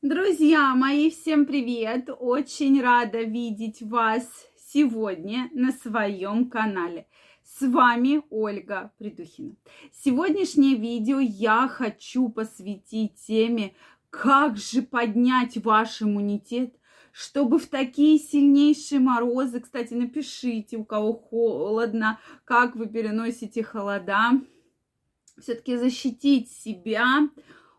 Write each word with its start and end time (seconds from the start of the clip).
Друзья 0.00 0.76
мои, 0.76 1.10
всем 1.10 1.44
привет! 1.44 2.08
Очень 2.20 2.80
рада 2.80 3.22
видеть 3.22 3.82
вас 3.82 4.30
сегодня 4.72 5.50
на 5.52 5.72
своем 5.72 6.48
канале. 6.48 7.08
С 7.42 7.66
вами 7.66 8.22
Ольга 8.30 8.92
Придухина. 8.98 9.56
Сегодняшнее 9.92 10.76
видео 10.76 11.18
я 11.18 11.66
хочу 11.66 12.28
посвятить 12.28 13.16
теме, 13.26 13.74
как 14.08 14.56
же 14.56 14.82
поднять 14.82 15.56
ваш 15.64 16.00
иммунитет, 16.00 16.76
чтобы 17.10 17.58
в 17.58 17.66
такие 17.66 18.20
сильнейшие 18.20 19.00
морозы, 19.00 19.58
кстати, 19.58 19.94
напишите, 19.94 20.76
у 20.76 20.84
кого 20.84 21.12
холодно, 21.12 22.20
как 22.44 22.76
вы 22.76 22.86
переносите 22.86 23.64
холода, 23.64 24.40
все-таки 25.40 25.76
защитить 25.76 26.52
себя 26.52 27.28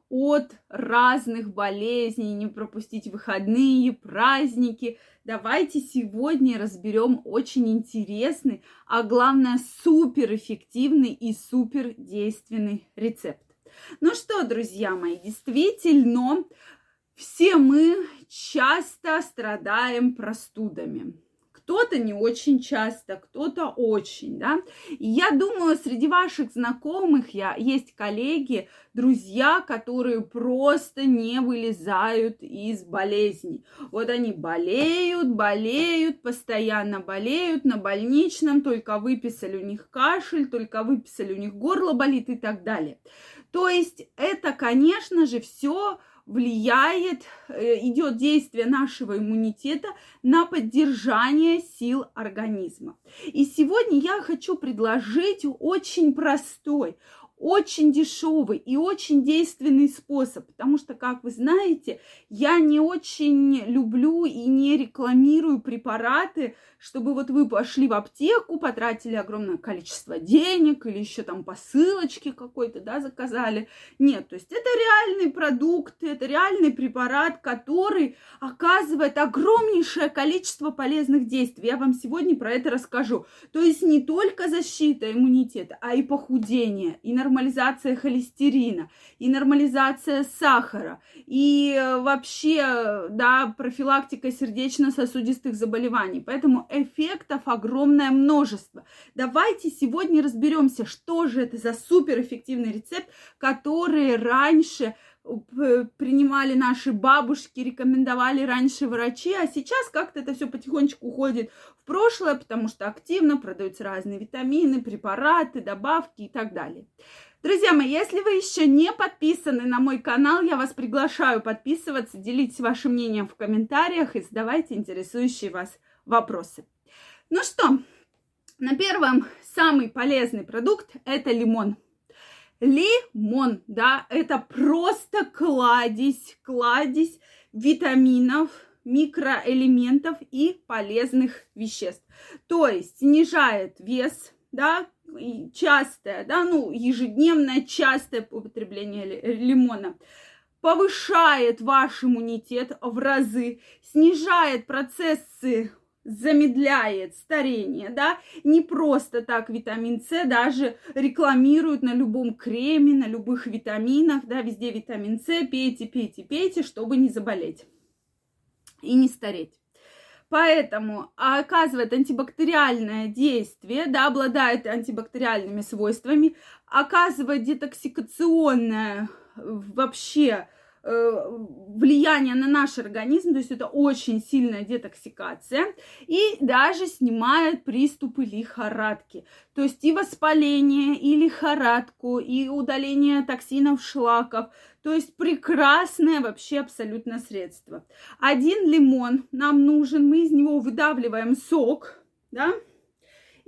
от 0.10 0.56
разных 0.70 1.54
болезней, 1.54 2.34
не 2.34 2.48
пропустить 2.48 3.08
выходные, 3.08 3.94
праздники. 3.94 4.98
Давайте 5.24 5.80
сегодня 5.80 6.58
разберем 6.58 7.22
очень 7.26 7.70
интересный, 7.70 8.64
а 8.88 9.04
главное 9.04 9.60
суперэффективный 9.84 11.14
и 11.14 11.34
супердейственный 11.34 12.88
рецепт. 12.96 13.46
Ну 14.02 14.16
что, 14.16 14.44
друзья 14.44 14.96
мои, 14.96 15.18
действительно, 15.18 16.44
все 17.16 17.58
мы 17.58 18.08
часто 18.28 19.22
страдаем 19.22 20.16
простудами 20.16 21.14
кто-то 21.70 22.00
не 22.00 22.14
очень 22.14 22.60
часто, 22.60 23.18
кто-то 23.18 23.68
очень, 23.68 24.40
да. 24.40 24.60
И 24.90 25.08
я 25.08 25.30
думаю, 25.30 25.78
среди 25.78 26.08
ваших 26.08 26.52
знакомых 26.52 27.36
я, 27.36 27.54
есть 27.56 27.94
коллеги, 27.94 28.70
друзья, 28.96 29.62
которые 29.62 30.22
просто 30.22 31.04
не 31.04 31.40
вылезают 31.42 32.42
из 32.42 32.84
болезней. 32.84 33.64
Вот 33.92 34.10
они 34.10 34.32
болеют, 34.32 35.30
болеют, 35.30 36.24
постоянно 36.24 37.02
болеют, 37.02 37.66
на 37.66 37.78
больничном 37.78 38.64
только 38.64 38.98
выписали 38.98 39.56
у 39.56 39.64
них 39.64 39.92
кашель, 39.92 40.50
только 40.50 40.82
выписали 40.82 41.34
у 41.34 41.38
них 41.38 41.54
горло 41.54 41.94
болит 41.94 42.30
и 42.30 42.36
так 42.36 42.64
далее. 42.64 42.98
То 43.52 43.70
есть 43.70 44.08
это, 44.16 44.54
конечно 44.54 45.28
же, 45.28 45.40
все 45.40 46.00
влияет, 46.30 47.24
э, 47.48 47.80
идет 47.88 48.18
действие 48.18 48.68
нашего 48.68 49.18
иммунитета 49.18 49.88
на 50.22 50.46
поддержание 50.46 51.60
сил 51.60 52.06
организма. 52.14 52.96
И 53.26 53.46
сегодня 53.46 54.00
я 54.00 54.22
хочу 54.22 54.56
предложить 54.56 55.44
очень 55.60 56.14
простой, 56.14 56.98
очень 57.40 57.92
дешевый 57.94 58.58
и 58.58 58.76
очень 58.76 59.24
действенный 59.24 59.88
способ, 59.88 60.46
потому 60.46 60.78
что, 60.78 60.94
как 60.94 61.24
вы 61.24 61.32
знаете, 61.32 62.02
я 62.30 62.60
не 62.60 62.80
очень 62.80 63.64
люблю 63.66 64.26
и 64.26 64.46
не 64.46 64.78
рекламирую 64.78 65.62
препараты, 65.62 66.56
чтобы 66.78 67.14
вот 67.14 67.30
вы 67.30 67.48
пошли 67.48 67.88
в 67.88 67.94
аптеку, 67.94 68.58
потратили 68.58 69.16
огромное 69.16 69.58
количество 69.58 70.20
денег 70.20 70.86
или 70.86 71.00
еще 71.00 71.24
там 71.24 71.44
посылочки 71.44 72.32
какой-то, 72.32 72.80
да, 72.80 73.00
заказали. 73.02 73.68
Нет, 74.00 74.30
то 74.30 74.36
есть 74.36 74.52
это 74.52 74.64
реальный 74.64 75.32
продукт, 75.32 75.96
это 76.04 76.26
реальный 76.26 76.72
препарат, 76.72 77.42
который 77.42 78.18
оказывает 78.40 79.18
огромнейшее 79.18 80.10
количество 80.10 80.72
полезных 80.72 81.28
действий. 81.28 81.68
Я 81.68 81.78
вам 81.78 81.94
сегодня 81.94 82.36
про 82.38 82.52
это 82.52 82.70
расскажу. 82.70 83.26
То 83.52 83.62
есть 83.62 83.82
не 83.82 84.02
только 84.02 84.48
защита 84.50 85.12
иммунитета, 85.12 85.78
а 85.82 85.96
и 85.96 86.02
похудение, 86.02 87.00
и 87.04 87.14
нормальное 87.14 87.29
нормализация 87.30 87.96
холестерина, 87.96 88.90
и 89.20 89.30
нормализация 89.30 90.24
сахара, 90.24 91.00
и 91.28 91.76
э, 91.78 92.00
вообще, 92.00 93.08
да, 93.10 93.54
профилактика 93.56 94.32
сердечно-сосудистых 94.32 95.54
заболеваний. 95.54 96.22
Поэтому 96.22 96.66
эффектов 96.70 97.42
огромное 97.46 98.10
множество. 98.10 98.84
Давайте 99.16 99.70
сегодня 99.70 100.24
разберемся, 100.24 100.86
что 100.86 101.28
же 101.28 101.44
это 101.44 101.58
за 101.58 101.74
суперэффективный 101.74 102.72
рецепт, 102.72 103.08
который 103.38 104.16
раньше 104.16 104.96
принимали 105.24 106.54
наши 106.54 106.92
бабушки, 106.92 107.60
рекомендовали 107.60 108.44
раньше 108.44 108.88
врачи, 108.88 109.34
а 109.34 109.48
сейчас 109.48 109.90
как-то 109.90 110.22
это 110.22 110.34
все 110.34 110.48
потихонечку 110.48 111.08
уходит 111.08 111.52
в 111.52 111.86
прошлое, 111.86 112.36
потому 112.36 112.68
что 112.68 112.88
активно 112.88 113.38
продаются 113.38 113.84
разные 113.84 114.20
витамины, 114.20 114.82
препараты, 114.82 115.62
добавки 115.62 116.24
и 116.24 116.30
так 116.30 116.54
далее. 116.54 116.88
Друзья 117.44 117.74
мои, 117.74 117.90
если 117.90 118.22
вы 118.22 118.32
еще 118.32 118.68
не 118.68 118.92
подписаны 118.92 119.62
на 119.62 119.80
мой 119.80 120.00
канал, 120.00 120.42
я 120.42 120.58
вас 120.58 120.74
приглашаю 120.74 121.42
подписываться, 121.42 122.18
делитесь 122.18 122.60
вашим 122.60 122.94
мнением 122.94 123.28
в 123.28 123.36
комментариях 123.36 124.16
и 124.16 124.22
задавайте 124.22 124.76
интересующие 124.76 125.52
вас 125.52 125.80
вопросы. 126.06 126.66
Ну 127.30 127.42
что, 127.44 127.80
на 128.58 128.76
первом 128.76 129.26
самый 129.56 129.90
полезный 129.90 130.44
продукт 130.44 130.96
это 131.06 131.32
лимон. 131.32 131.78
Лимон, 132.60 133.64
да, 133.68 134.06
это 134.10 134.38
просто 134.38 135.26
кладезь, 135.26 136.38
кладезь 136.44 137.20
витаминов, 137.54 138.50
микроэлементов 138.84 140.18
и 140.32 140.62
полезных 140.68 141.46
веществ. 141.56 142.04
То 142.48 142.68
есть 142.68 143.00
снижает 143.00 143.78
вес, 143.80 144.34
да, 144.52 144.88
частое, 145.54 146.26
да, 146.26 146.44
ну, 146.44 146.72
ежедневное 146.72 147.62
частое 147.62 148.28
употребление 148.30 149.22
лимона 149.22 149.98
повышает 150.62 151.62
ваш 151.62 152.04
иммунитет 152.04 152.78
в 152.82 152.98
разы, 152.98 153.62
снижает 153.82 154.68
процессы 154.68 155.72
замедляет 156.10 157.16
старение, 157.16 157.90
да, 157.90 158.20
не 158.44 158.62
просто 158.62 159.22
так 159.22 159.50
витамин 159.50 160.02
С 160.02 160.26
даже 160.26 160.78
рекламируют 160.96 161.82
на 161.82 161.94
любом 161.94 162.36
креме, 162.36 162.94
на 162.94 163.08
любых 163.08 163.48
витаминах, 163.48 164.26
да, 164.26 164.42
везде 164.42 164.72
витамин 164.72 165.20
С, 165.20 165.48
пейте, 165.48 165.86
пейте, 165.86 166.24
пейте, 166.24 166.64
чтобы 166.64 166.98
не 166.98 167.10
заболеть 167.10 167.66
и 168.82 168.94
не 168.94 169.08
стареть. 169.08 169.54
Поэтому 170.30 171.12
оказывает 171.16 171.92
антибактериальное 171.92 173.08
действие, 173.08 173.88
да, 173.88 174.08
обладает 174.08 174.68
антибактериальными 174.68 175.62
свойствами, 175.62 176.36
оказывает 176.68 177.44
детоксикационное 177.44 179.10
вообще 179.36 180.48
влияние 180.84 182.36
на 182.36 182.48
наш 182.48 182.78
организм, 182.78 183.32
то 183.32 183.40
есть 183.40 183.52
это 183.52 183.68
очень 183.68 184.22
сильная 184.22 184.64
детоксикация, 184.64 185.74
и 186.08 186.38
даже 186.40 186.88
снимает 186.88 187.64
приступы 187.64 188.24
лихорадки. 188.24 189.26
То 189.54 189.64
есть 189.64 189.84
и 189.84 189.92
воспаление, 189.92 190.96
и 190.96 191.16
лихорадку, 191.16 192.20
и 192.20 192.48
удаление 192.48 193.24
токсинов, 193.24 193.82
шлаков. 193.82 194.48
То 194.82 194.94
есть 194.94 195.16
прекрасное 195.18 196.22
вообще 196.22 196.60
абсолютно 196.60 197.20
средство. 197.20 197.86
Один 198.20 198.70
лимон 198.70 199.28
нам 199.32 199.66
нужен, 199.66 200.08
мы 200.08 200.24
из 200.24 200.32
него 200.32 200.60
выдавливаем 200.60 201.36
сок, 201.36 202.02
да, 202.32 202.54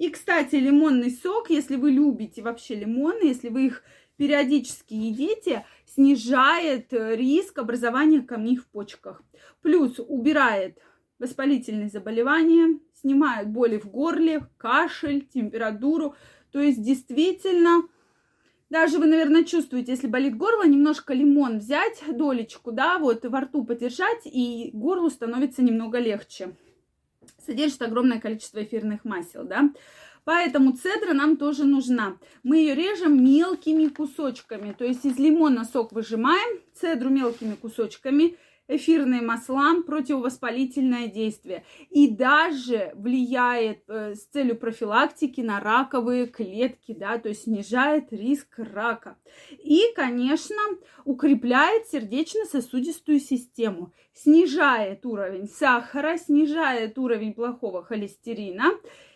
и, 0.01 0.09
кстати, 0.09 0.55
лимонный 0.55 1.11
сок, 1.11 1.51
если 1.51 1.75
вы 1.75 1.91
любите 1.91 2.41
вообще 2.41 2.73
лимоны, 2.73 3.23
если 3.23 3.49
вы 3.49 3.67
их 3.67 3.83
периодически 4.17 4.93
едите, 4.93 5.65
снижает 5.85 6.93
э, 6.93 7.15
риск 7.15 7.57
образования 7.57 8.21
камней 8.21 8.57
в 8.57 8.67
почках. 8.67 9.23
Плюс 9.61 9.99
убирает 9.99 10.77
воспалительные 11.19 11.89
заболевания, 11.89 12.79
снимает 12.93 13.49
боли 13.49 13.77
в 13.77 13.89
горле, 13.89 14.47
кашель, 14.57 15.25
температуру. 15.25 16.15
То 16.51 16.59
есть 16.59 16.81
действительно, 16.81 17.83
даже 18.69 18.97
вы, 18.99 19.05
наверное, 19.05 19.43
чувствуете, 19.43 19.91
если 19.91 20.07
болит 20.07 20.37
горло, 20.37 20.65
немножко 20.65 21.13
лимон 21.13 21.59
взять, 21.59 22.01
долечку, 22.07 22.71
да, 22.71 22.97
вот 22.97 23.25
во 23.25 23.41
рту 23.41 23.63
подержать, 23.63 24.21
и 24.25 24.71
горлу 24.73 25.09
становится 25.09 25.61
немного 25.61 25.99
легче. 25.99 26.55
Содержит 27.45 27.81
огромное 27.81 28.19
количество 28.19 28.63
эфирных 28.63 29.05
масел, 29.05 29.43
да. 29.43 29.71
Поэтому 30.23 30.73
цедра 30.73 31.13
нам 31.13 31.37
тоже 31.37 31.65
нужна. 31.65 32.17
Мы 32.43 32.57
ее 32.57 32.75
режем 32.75 33.23
мелкими 33.23 33.87
кусочками. 33.87 34.73
То 34.77 34.85
есть 34.85 35.05
из 35.05 35.17
лимона 35.17 35.65
сок 35.65 35.91
выжимаем, 35.91 36.59
цедру 36.73 37.09
мелкими 37.09 37.55
кусочками, 37.55 38.37
эфирные 38.67 39.21
масла, 39.21 39.81
противовоспалительное 39.85 41.07
действие. 41.07 41.65
И 41.89 42.09
даже 42.09 42.91
влияет 42.95 43.83
э, 43.87 44.15
с 44.15 44.25
целью 44.25 44.57
профилактики 44.57 45.41
на 45.41 45.59
раковые 45.59 46.27
клетки, 46.27 46.93
да, 46.93 47.17
то 47.17 47.29
есть 47.29 47.43
снижает 47.43 48.11
риск 48.11 48.47
рака. 48.57 49.17
И, 49.51 49.81
конечно, 49.95 50.61
укрепляет 51.03 51.87
сердечно-сосудистую 51.87 53.19
систему, 53.19 53.91
снижает 54.13 55.05
уровень 55.05 55.47
сахара, 55.47 56.17
снижает 56.17 56.97
уровень 56.97 57.33
плохого 57.33 57.83
холестерина 57.83 58.71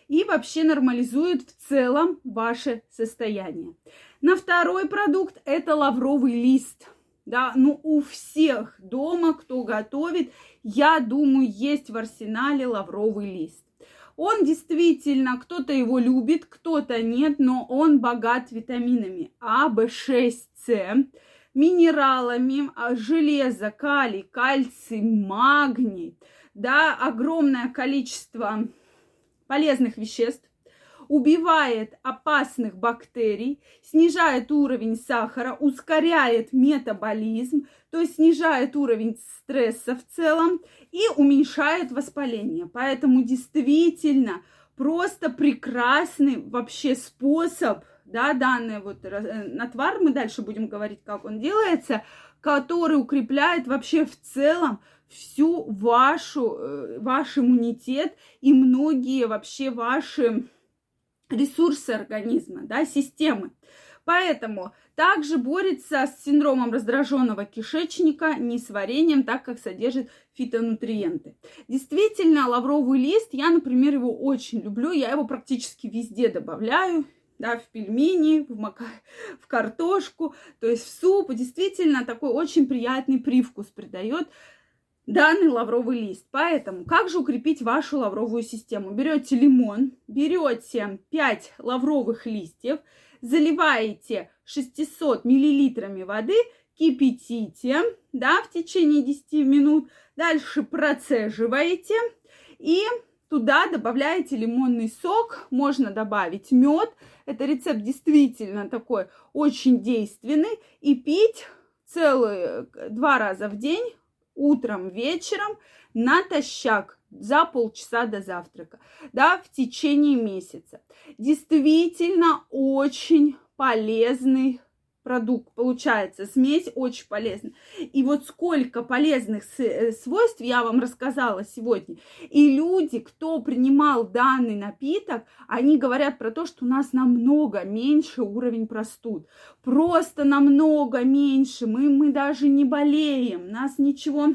и 0.08 0.24
вообще 0.24 0.64
нормализует 0.64 1.42
в 1.42 1.68
целом 1.68 2.20
ваше 2.24 2.82
состояние. 2.90 3.74
На 4.20 4.36
второй 4.36 4.88
продукт 4.88 5.40
это 5.44 5.74
лавровый 5.74 6.32
лист. 6.32 6.88
да, 7.26 7.52
ну 7.56 7.80
у 7.82 8.02
всех 8.02 8.76
дома, 8.78 9.34
кто 9.34 9.64
готовит, 9.64 10.32
я 10.62 11.00
думаю, 11.00 11.48
есть 11.50 11.90
в 11.90 11.96
арсенале 11.96 12.66
лавровый 12.66 13.26
лист. 13.26 13.64
Он 14.16 14.44
действительно, 14.44 15.38
кто-то 15.38 15.72
его 15.72 15.98
любит, 15.98 16.46
кто-то 16.46 17.02
нет, 17.02 17.38
но 17.38 17.66
он 17.68 17.98
богат 17.98 18.50
витаминами 18.50 19.32
А, 19.40 19.68
В6, 19.68 20.32
С, 20.64 21.04
минералами, 21.52 22.70
а, 22.74 22.94
железо, 22.94 23.70
калий, 23.70 24.22
кальций, 24.22 25.02
магний, 25.02 26.16
да, 26.54 26.94
огромное 26.94 27.68
количество 27.68 28.66
полезных 29.46 29.96
веществ, 29.96 30.48
убивает 31.08 31.94
опасных 32.02 32.76
бактерий, 32.76 33.60
снижает 33.82 34.50
уровень 34.50 34.96
сахара, 34.96 35.54
ускоряет 35.54 36.52
метаболизм, 36.52 37.66
то 37.90 38.00
есть 38.00 38.16
снижает 38.16 38.76
уровень 38.76 39.18
стресса 39.40 39.96
в 39.96 40.04
целом 40.14 40.60
и 40.90 41.02
уменьшает 41.16 41.92
воспаление. 41.92 42.66
Поэтому 42.66 43.22
действительно 43.22 44.42
просто 44.76 45.30
прекрасный 45.30 46.42
вообще 46.42 46.94
способ, 46.94 47.84
да, 48.04 48.34
данный 48.34 48.80
вот 48.80 49.04
э, 49.04 49.44
натвар, 49.48 49.98
мы 50.00 50.12
дальше 50.12 50.42
будем 50.42 50.68
говорить, 50.68 51.00
как 51.04 51.24
он 51.24 51.40
делается, 51.40 52.04
который 52.40 52.98
укрепляет 52.98 53.66
вообще 53.66 54.04
в 54.04 54.20
целом 54.20 54.80
всю 55.08 55.64
вашу, 55.70 56.56
э, 56.58 56.98
ваш 56.98 57.38
иммунитет 57.38 58.16
и 58.40 58.52
многие 58.52 59.26
вообще 59.26 59.70
ваши 59.70 60.48
ресурсы 61.30 61.90
организма, 61.90 62.62
да, 62.62 62.84
системы. 62.84 63.50
Поэтому 64.04 64.72
также 64.94 65.36
борется 65.36 66.06
с 66.06 66.22
синдромом 66.22 66.72
раздраженного 66.72 67.44
кишечника, 67.44 68.34
несварением, 68.34 69.24
так 69.24 69.44
как 69.44 69.58
содержит 69.58 70.10
фитонутриенты. 70.32 71.36
Действительно, 71.66 72.46
лавровый 72.46 73.00
лист, 73.00 73.30
я, 73.32 73.50
например, 73.50 73.94
его 73.94 74.16
очень 74.16 74.60
люблю, 74.60 74.92
я 74.92 75.10
его 75.10 75.26
практически 75.26 75.88
везде 75.88 76.28
добавляю, 76.28 77.04
да, 77.40 77.58
в 77.58 77.64
пельмени, 77.68 78.46
в, 78.48 78.56
мака... 78.56 78.84
в 79.40 79.48
картошку, 79.48 80.36
то 80.60 80.68
есть 80.68 80.84
в 80.84 81.00
суп. 81.00 81.34
Действительно, 81.34 82.04
такой 82.04 82.30
очень 82.30 82.68
приятный 82.68 83.18
привкус 83.18 83.66
придает 83.66 84.28
данный 85.06 85.48
лавровый 85.48 86.00
лист. 86.00 86.26
Поэтому, 86.30 86.84
как 86.84 87.08
же 87.08 87.18
укрепить 87.18 87.62
вашу 87.62 87.98
лавровую 87.98 88.42
систему? 88.42 88.90
Берете 88.90 89.36
лимон, 89.36 89.92
берете 90.08 90.98
5 91.10 91.54
лавровых 91.58 92.26
листьев, 92.26 92.80
заливаете 93.20 94.30
600 94.44 95.24
миллилитрами 95.24 96.02
воды, 96.02 96.36
кипятите, 96.74 97.82
да, 98.12 98.42
в 98.42 98.50
течение 98.50 99.02
10 99.02 99.46
минут, 99.46 99.88
дальше 100.16 100.62
процеживаете 100.62 101.94
и 102.58 102.82
туда 103.28 103.66
добавляете 103.66 104.36
лимонный 104.36 104.88
сок, 104.88 105.46
можно 105.50 105.90
добавить 105.90 106.52
мед. 106.52 106.90
Это 107.24 107.44
рецепт 107.44 107.80
действительно 107.80 108.68
такой 108.68 109.06
очень 109.32 109.82
действенный. 109.82 110.58
И 110.80 110.94
пить 110.94 111.46
целые 111.86 112.68
два 112.90 113.18
раза 113.18 113.48
в 113.48 113.56
день 113.56 113.94
утром, 114.36 114.88
вечером 114.90 115.58
натощак 115.94 116.98
за 117.10 117.44
полчаса 117.44 118.06
до 118.06 118.20
завтрака, 118.20 118.78
да, 119.12 119.38
в 119.38 119.50
течение 119.50 120.16
месяца. 120.16 120.80
Действительно 121.18 122.44
очень 122.50 123.36
полезный 123.56 124.60
продукт 125.06 125.52
получается, 125.54 126.26
смесь 126.26 126.68
очень 126.74 127.06
полезна. 127.06 127.52
И 127.78 128.02
вот 128.02 128.24
сколько 128.24 128.82
полезных 128.82 129.44
э, 129.58 129.92
свойств 129.92 130.40
я 130.40 130.64
вам 130.64 130.80
рассказала 130.80 131.44
сегодня. 131.44 131.98
И 132.28 132.56
люди, 132.56 132.98
кто 132.98 133.40
принимал 133.40 134.02
данный 134.02 134.56
напиток, 134.56 135.22
они 135.46 135.78
говорят 135.78 136.18
про 136.18 136.32
то, 136.32 136.44
что 136.44 136.64
у 136.64 136.68
нас 136.68 136.92
намного 136.92 137.62
меньше 137.62 138.22
уровень 138.22 138.66
простуд. 138.66 139.28
Просто 139.62 140.24
намного 140.24 141.04
меньше. 141.04 141.68
Мы, 141.68 141.88
мы 141.88 142.10
даже 142.10 142.48
не 142.48 142.64
болеем, 142.64 143.48
нас 143.48 143.78
ничего... 143.78 144.34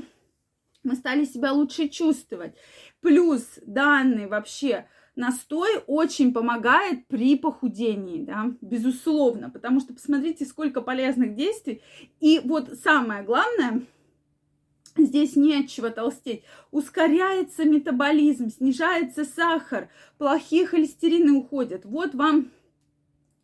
Мы 0.84 0.96
стали 0.96 1.26
себя 1.26 1.52
лучше 1.52 1.90
чувствовать. 1.90 2.56
Плюс 3.02 3.60
данный 3.66 4.28
вообще 4.28 4.88
настой 5.16 5.84
очень 5.88 6.34
помогает 6.34 7.08
при 7.08 7.36
похудении, 7.36 8.24
да, 8.24 8.54
безусловно, 8.62 9.50
потому 9.50 9.80
что 9.80 9.94
посмотрите, 9.94 10.46
сколько 10.46 10.82
полезных 10.82 11.36
действий. 11.36 11.82
И 12.20 12.42
вот 12.44 12.74
самое 12.84 13.24
главное, 13.24 13.86
Здесь 14.98 15.38
не 15.38 15.56
от 15.56 15.70
чего 15.70 15.90
толстеть. 15.90 16.44
Ускоряется 16.72 17.64
метаболизм, 17.64 18.50
снижается 18.50 19.24
сахар, 19.24 19.90
плохие 20.18 20.66
холестерины 20.66 21.32
уходят. 21.32 21.86
Вот 21.86 22.14
вам 22.14 22.52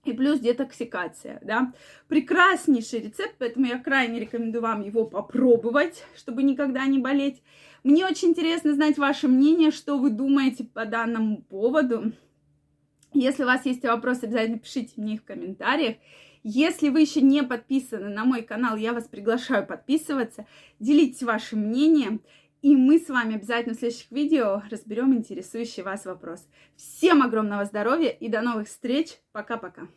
и 0.07 0.13
плюс 0.13 0.39
детоксикация, 0.39 1.39
да. 1.43 1.73
Прекраснейший 2.07 3.01
рецепт, 3.01 3.35
поэтому 3.37 3.65
я 3.65 3.79
крайне 3.79 4.19
рекомендую 4.19 4.61
вам 4.61 4.81
его 4.81 5.05
попробовать, 5.05 6.03
чтобы 6.15 6.43
никогда 6.43 6.85
не 6.85 6.99
болеть. 6.99 7.41
Мне 7.83 8.05
очень 8.05 8.29
интересно 8.29 8.73
знать 8.73 8.97
ваше 8.97 9.27
мнение, 9.27 9.71
что 9.71 9.97
вы 9.97 10.09
думаете 10.09 10.63
по 10.63 10.85
данному 10.85 11.41
поводу. 11.43 12.11
Если 13.13 13.43
у 13.43 13.47
вас 13.47 13.65
есть 13.65 13.83
вопросы, 13.83 14.25
обязательно 14.25 14.59
пишите 14.59 14.93
мне 14.97 15.15
их 15.15 15.21
в 15.21 15.25
комментариях. 15.25 15.97
Если 16.43 16.89
вы 16.89 17.01
еще 17.01 17.21
не 17.21 17.43
подписаны 17.43 18.09
на 18.09 18.23
мой 18.23 18.41
канал, 18.41 18.77
я 18.77 18.93
вас 18.93 19.05
приглашаю 19.07 19.65
подписываться, 19.65 20.45
делитесь 20.79 21.23
вашим 21.23 21.59
мнением, 21.59 22.21
и 22.67 22.75
мы 22.75 22.99
с 22.99 23.07
вами 23.07 23.35
обязательно 23.35 23.75
в 23.75 23.79
следующих 23.79 24.11
видео 24.11 24.61
разберем 24.69 25.15
интересующий 25.15 25.83
вас 25.83 26.03
вопрос. 26.03 26.45
Всем 26.75 27.21
огромного 27.21 27.63
здоровья 27.63 28.09
и 28.09 28.27
до 28.27 28.41
новых 28.41 28.67
встреч. 28.67 29.19
Пока-пока. 29.31 29.87